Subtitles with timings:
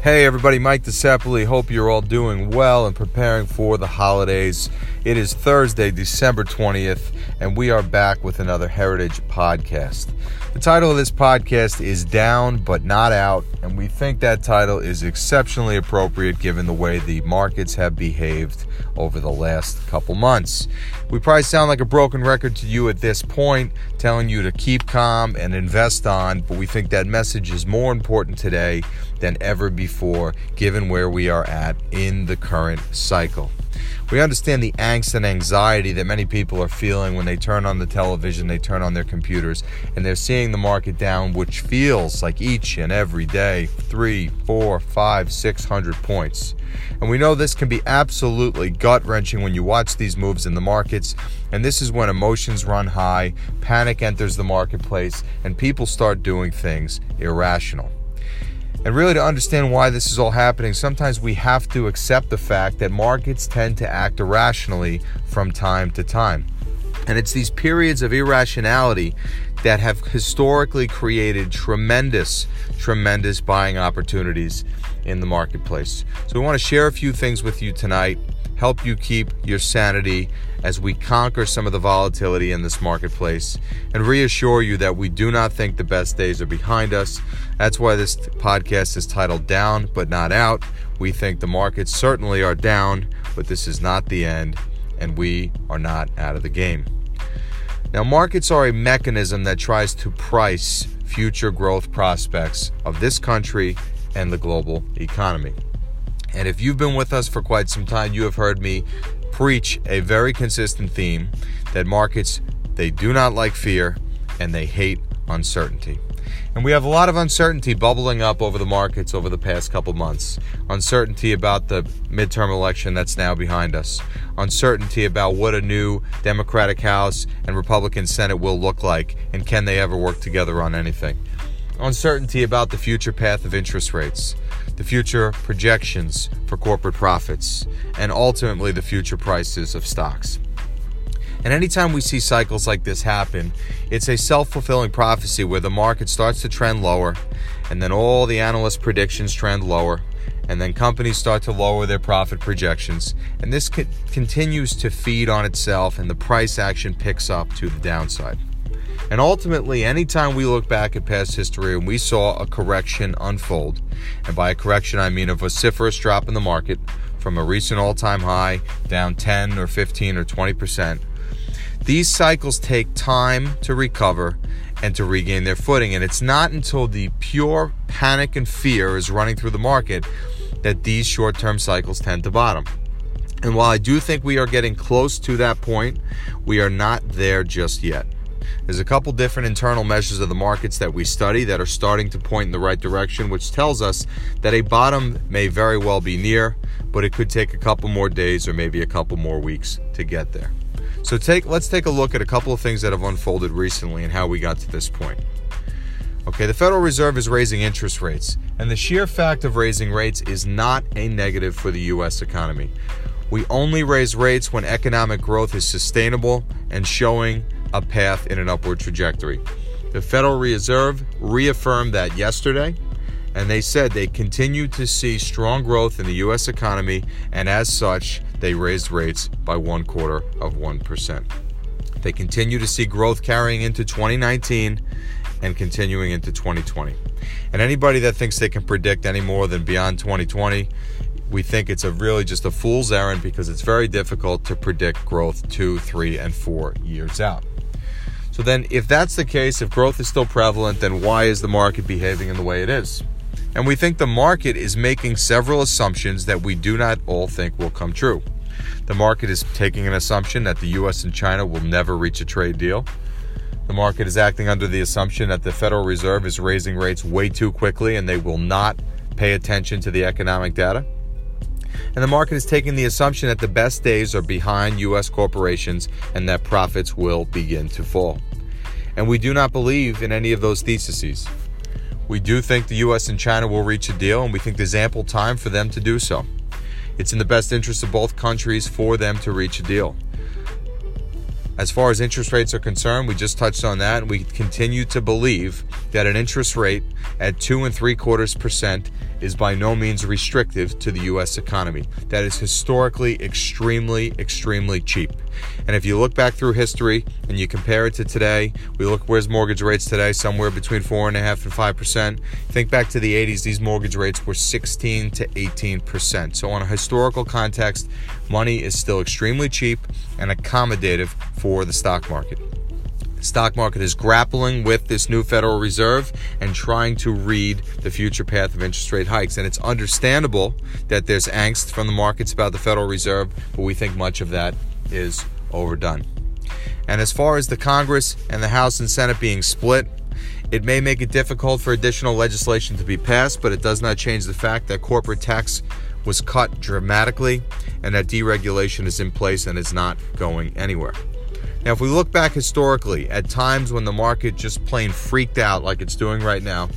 [0.00, 1.44] Hey everybody, Mike DeSepoli.
[1.44, 4.70] Hope you're all doing well and preparing for the holidays.
[5.04, 10.12] It is Thursday, December 20th, and we are back with another Heritage podcast.
[10.52, 14.78] The title of this podcast is Down But Not Out, and we think that title
[14.78, 20.68] is exceptionally appropriate given the way the markets have behaved over the last couple months.
[21.10, 24.52] We probably sound like a broken record to you at this point, telling you to
[24.52, 28.82] keep calm and invest on, but we think that message is more important today
[29.20, 33.50] than ever before, given where we are at in the current cycle.
[34.10, 37.78] We understand the angst and anxiety that many people are feeling when they turn on
[37.78, 39.62] the television, they turn on their computers,
[39.94, 44.80] and they're seeing the market down, which feels like each and every day three, four,
[44.80, 46.54] five, six hundred points.
[47.02, 50.54] And we know this can be absolutely gut wrenching when you watch these moves in
[50.54, 51.14] the markets.
[51.52, 56.50] And this is when emotions run high, panic enters the marketplace, and people start doing
[56.50, 57.90] things irrational.
[58.88, 62.38] And really, to understand why this is all happening, sometimes we have to accept the
[62.38, 66.46] fact that markets tend to act irrationally from time to time.
[67.06, 69.14] And it's these periods of irrationality
[69.62, 72.46] that have historically created tremendous,
[72.78, 74.64] tremendous buying opportunities
[75.04, 76.04] in the marketplace.
[76.26, 78.18] So, we want to share a few things with you tonight,
[78.56, 80.28] help you keep your sanity
[80.62, 83.58] as we conquer some of the volatility in this marketplace
[83.94, 87.20] and reassure you that we do not think the best days are behind us.
[87.58, 90.64] That's why this podcast is titled Down But Not Out.
[90.98, 93.06] We think the markets certainly are down,
[93.36, 94.56] but this is not the end,
[94.98, 96.84] and we are not out of the game.
[97.92, 103.76] Now, markets are a mechanism that tries to price future growth prospects of this country
[104.14, 105.54] and the global economy.
[106.34, 108.84] And if you've been with us for quite some time, you have heard me
[109.32, 111.30] preach a very consistent theme
[111.72, 112.42] that markets
[112.74, 113.96] they do not like fear
[114.38, 115.98] and they hate uncertainty.
[116.54, 119.70] And we have a lot of uncertainty bubbling up over the markets over the past
[119.70, 120.38] couple months.
[120.68, 124.00] Uncertainty about the midterm election that's now behind us.
[124.36, 129.64] Uncertainty about what a new Democratic House and Republican Senate will look like and can
[129.64, 131.18] they ever work together on anything.
[131.78, 134.34] Uncertainty about the future path of interest rates
[134.78, 137.66] the future projections for corporate profits,
[137.98, 140.38] and ultimately the future prices of stocks.
[141.44, 143.52] And anytime we see cycles like this happen,
[143.90, 147.14] it's a self fulfilling prophecy where the market starts to trend lower,
[147.70, 150.00] and then all the analyst predictions trend lower,
[150.48, 153.14] and then companies start to lower their profit projections.
[153.40, 157.68] And this co- continues to feed on itself, and the price action picks up to
[157.68, 158.38] the downside.
[159.10, 163.80] And ultimately, anytime we look back at past history and we saw a correction unfold,
[164.26, 166.78] and by a correction I mean a vociferous drop in the market
[167.18, 171.00] from a recent all time high down 10 or 15 or 20%,
[171.84, 174.38] these cycles take time to recover
[174.82, 175.94] and to regain their footing.
[175.94, 180.06] And it's not until the pure panic and fear is running through the market
[180.62, 182.64] that these short term cycles tend to bottom.
[183.42, 185.98] And while I do think we are getting close to that point,
[186.44, 188.06] we are not there just yet.
[188.66, 192.10] There's a couple different internal measures of the markets that we study that are starting
[192.10, 194.06] to point in the right direction, which tells us
[194.40, 196.56] that a bottom may very well be near,
[196.90, 200.04] but it could take a couple more days or maybe a couple more weeks to
[200.04, 200.52] get there.
[201.08, 204.04] So take let's take a look at a couple of things that have unfolded recently
[204.04, 205.18] and how we got to this point.
[206.26, 210.20] Okay, the Federal Reserve is raising interest rates, and the sheer fact of raising rates
[210.28, 212.70] is not a negative for the US economy.
[213.30, 217.42] We only raise rates when economic growth is sustainable and showing
[217.72, 219.40] a path in an upward trajectory.
[219.92, 222.74] The Federal Reserve reaffirmed that yesterday,
[223.34, 226.48] and they said they continue to see strong growth in the U.S.
[226.48, 227.02] economy,
[227.32, 231.24] and as such, they raised rates by one quarter of 1%.
[232.02, 234.80] They continue to see growth carrying into 2019
[235.42, 236.94] and continuing into 2020.
[237.52, 240.68] And anybody that thinks they can predict any more than beyond 2020
[241.30, 245.04] we think it's a really just a fool's errand because it's very difficult to predict
[245.04, 247.44] growth two, three, and four years out.
[248.30, 251.48] So then, if that's the case, if growth is still prevalent, then why is the
[251.48, 253.02] market behaving in the way it is?
[253.54, 257.58] And we think the market is making several assumptions that we do not all think
[257.58, 258.22] will come true.
[258.86, 262.24] The market is taking an assumption that the US and China will never reach a
[262.24, 262.84] trade deal.
[263.66, 267.28] The market is acting under the assumption that the Federal Reserve is raising rates way
[267.28, 268.80] too quickly and they will not
[269.16, 270.86] pay attention to the economic data.
[271.94, 275.10] And the market is taking the assumption that the best days are behind U.S.
[275.10, 278.18] corporations and that profits will begin to fall.
[278.96, 281.28] And we do not believe in any of those theses.
[282.08, 284.74] We do think the US and China will reach a deal, and we think there's
[284.74, 286.24] ample time for them to do so.
[286.96, 289.94] It's in the best interest of both countries for them to reach a deal.
[291.58, 295.00] As far as interest rates are concerned, we just touched on that, we continue to
[295.00, 296.82] believe that an interest rate
[297.20, 301.84] at two and three quarters percent is by no means restrictive to the US economy.
[302.08, 305.12] That is historically extremely, extremely cheap.
[305.66, 309.02] And if you look back through history and you compare it to today, we look
[309.08, 312.20] where's mortgage rates today, somewhere between four and a half and five percent.
[312.48, 316.36] Think back to the 80s, these mortgage rates were 16 to 18 percent.
[316.36, 317.90] So, on a historical context,
[318.28, 319.78] money is still extremely cheap
[320.18, 322.57] and accommodative for the stock market
[323.20, 328.24] stock market is grappling with this new Federal Reserve and trying to read the future
[328.24, 329.36] path of interest rate hikes.
[329.36, 330.54] And it's understandable
[330.88, 334.30] that there's angst from the markets about the Federal Reserve, but we think much of
[334.30, 334.54] that
[334.90, 336.04] is overdone.
[336.86, 339.86] And as far as the Congress and the House and Senate being split,
[340.50, 343.98] it may make it difficult for additional legislation to be passed, but it does not
[343.98, 345.62] change the fact that corporate tax
[346.06, 347.42] was cut dramatically
[347.82, 350.94] and that deregulation is in place and is not going anywhere.
[351.68, 355.62] Now, if we look back historically at times when the market just plain freaked out
[355.62, 356.70] like it's doing right now,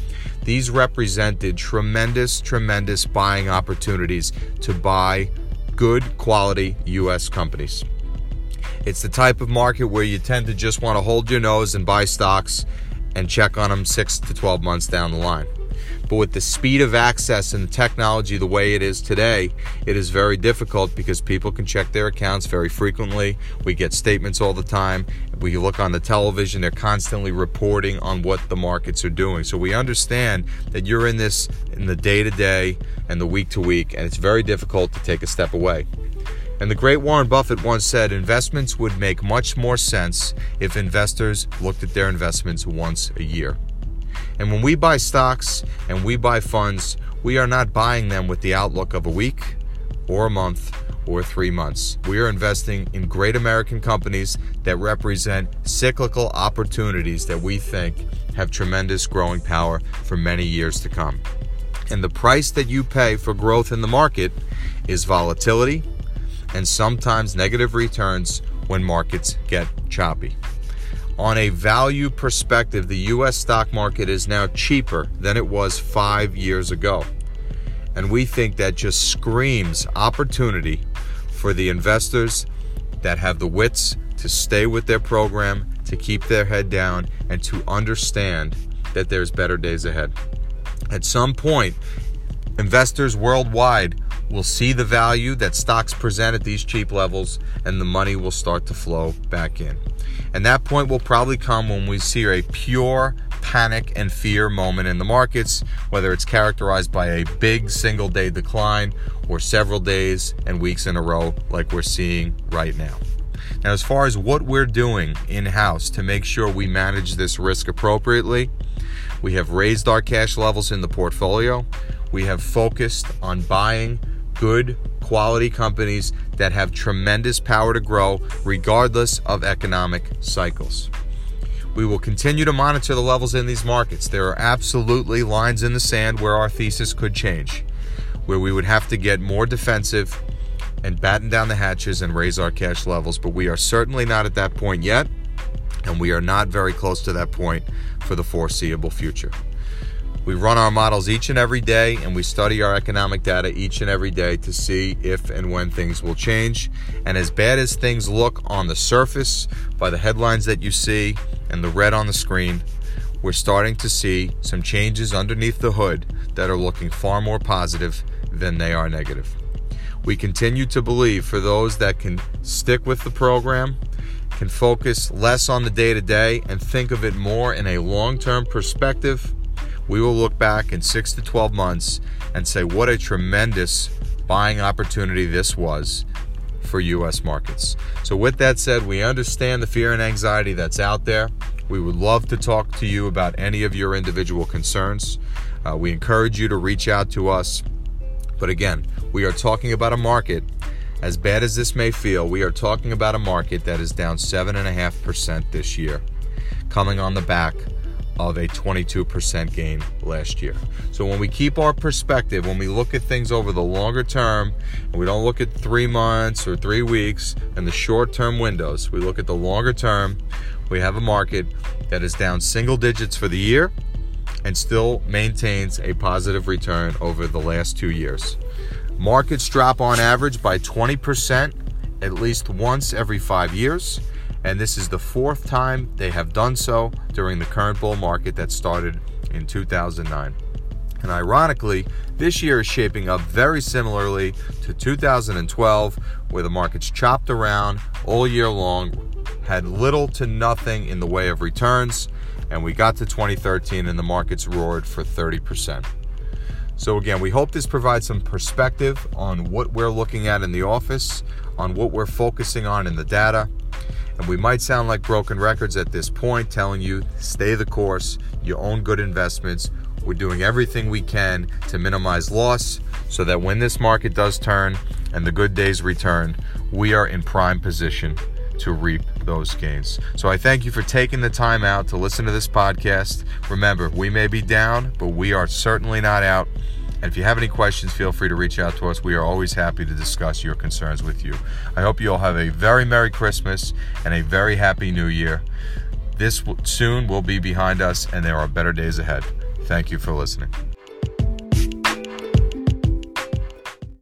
[0.43, 5.29] these represented tremendous, tremendous buying opportunities to buy
[5.77, 7.29] good quality U.S.
[7.29, 7.85] companies.
[8.85, 11.73] It's the type of market where you tend to just want to hold your nose
[11.73, 12.65] and buy stocks
[13.15, 15.47] and check on them six to 12 months down the line.
[16.09, 19.51] But with the speed of access and the technology the way it is today,
[19.85, 23.37] it is very difficult because people can check their accounts very frequently.
[23.63, 25.05] We get statements all the time.
[25.39, 29.43] We look on the television, they're constantly reporting on what the markets are doing.
[29.43, 32.77] So we understand that you're in this in the day to day
[33.09, 35.87] and the week to week, and it's very difficult to take a step away.
[36.59, 41.47] And the great Warren Buffett once said investments would make much more sense if investors
[41.59, 43.57] looked at their investments once a year.
[44.41, 48.41] And when we buy stocks and we buy funds, we are not buying them with
[48.41, 49.55] the outlook of a week
[50.07, 51.99] or a month or three months.
[52.07, 57.95] We are investing in great American companies that represent cyclical opportunities that we think
[58.33, 61.21] have tremendous growing power for many years to come.
[61.91, 64.31] And the price that you pay for growth in the market
[64.87, 65.83] is volatility
[66.55, 70.35] and sometimes negative returns when markets get choppy.
[71.17, 76.35] On a value perspective, the US stock market is now cheaper than it was five
[76.35, 77.05] years ago.
[77.95, 80.81] And we think that just screams opportunity
[81.29, 82.45] for the investors
[83.01, 87.43] that have the wits to stay with their program, to keep their head down, and
[87.43, 88.55] to understand
[88.93, 90.13] that there's better days ahead.
[90.89, 91.75] At some point,
[92.59, 93.99] investors worldwide
[94.31, 98.31] will see the value that stocks present at these cheap levels and the money will
[98.31, 99.77] start to flow back in.
[100.33, 104.87] And that point will probably come when we see a pure panic and fear moment
[104.87, 108.93] in the markets, whether it's characterized by a big single day decline
[109.27, 112.95] or several days and weeks in a row like we're seeing right now.
[113.63, 117.37] Now, as far as what we're doing in house to make sure we manage this
[117.37, 118.49] risk appropriately,
[119.21, 121.65] we have raised our cash levels in the portfolio.
[122.11, 123.99] We have focused on buying
[124.41, 130.89] good quality companies that have tremendous power to grow regardless of economic cycles.
[131.75, 134.07] We will continue to monitor the levels in these markets.
[134.07, 137.63] There are absolutely lines in the sand where our thesis could change,
[138.25, 140.19] where we would have to get more defensive
[140.83, 144.25] and batten down the hatches and raise our cash levels, but we are certainly not
[144.25, 145.07] at that point yet,
[145.85, 147.63] and we are not very close to that point
[148.05, 149.31] for the foreseeable future.
[150.23, 153.81] We run our models each and every day, and we study our economic data each
[153.81, 156.69] and every day to see if and when things will change.
[157.07, 159.47] And as bad as things look on the surface
[159.79, 161.15] by the headlines that you see
[161.49, 162.61] and the red on the screen,
[163.23, 166.05] we're starting to see some changes underneath the hood
[166.35, 169.35] that are looking far more positive than they are negative.
[170.05, 173.75] We continue to believe for those that can stick with the program,
[174.31, 177.79] can focus less on the day to day, and think of it more in a
[177.79, 179.33] long term perspective
[179.87, 182.01] we will look back in six to 12 months
[182.33, 183.89] and say what a tremendous
[184.27, 186.05] buying opportunity this was
[186.61, 187.23] for U.S.
[187.23, 187.75] markets.
[188.03, 191.29] So, with that said, we understand the fear and anxiety that's out there.
[191.67, 195.19] We would love to talk to you about any of your individual concerns.
[195.65, 197.63] Uh, we encourage you to reach out to us.
[198.39, 200.43] But again, we are talking about a market,
[201.01, 204.17] as bad as this may feel, we are talking about a market that is down
[204.17, 206.01] 7.5% this year,
[206.69, 207.55] coming on the back
[208.29, 210.55] of a 22% gain last year.
[210.91, 214.53] So when we keep our perspective, when we look at things over the longer term,
[214.83, 218.91] and we don't look at three months or three weeks and the short term windows,
[218.91, 220.17] we look at the longer term,
[220.69, 221.45] we have a market
[221.89, 223.71] that is down single digits for the year
[224.45, 228.37] and still maintains a positive return over the last two years.
[228.97, 231.53] Markets drop on average by 20%
[232.01, 233.99] at least once every five years
[234.43, 238.35] and this is the fourth time they have done so during the current bull market
[238.35, 238.99] that started
[239.31, 240.33] in 2009.
[241.01, 241.85] And ironically,
[242.17, 244.33] this year is shaping up very similarly
[244.63, 245.97] to 2012,
[246.29, 248.93] where the markets chopped around all year long,
[249.43, 252.07] had little to nothing in the way of returns,
[252.51, 255.85] and we got to 2013 and the markets roared for 30%.
[256.75, 260.63] So, again, we hope this provides some perspective on what we're looking at in the
[260.63, 261.23] office,
[261.57, 263.49] on what we're focusing on in the data.
[264.21, 268.19] And we might sound like broken records at this point, telling you stay the course,
[268.43, 269.71] you own good investments.
[270.05, 274.77] We're doing everything we can to minimize loss so that when this market does turn
[275.11, 276.35] and the good days return,
[276.71, 278.15] we are in prime position
[278.59, 279.99] to reap those gains.
[280.17, 283.23] So I thank you for taking the time out to listen to this podcast.
[283.49, 286.47] Remember, we may be down, but we are certainly not out.
[287.01, 289.03] And if you have any questions, feel free to reach out to us.
[289.03, 291.33] We are always happy to discuss your concerns with you.
[291.75, 293.73] I hope you all have a very Merry Christmas
[294.05, 295.41] and a very Happy New Year.
[296.17, 299.23] This soon will be behind us, and there are better days ahead.
[299.63, 300.53] Thank you for listening.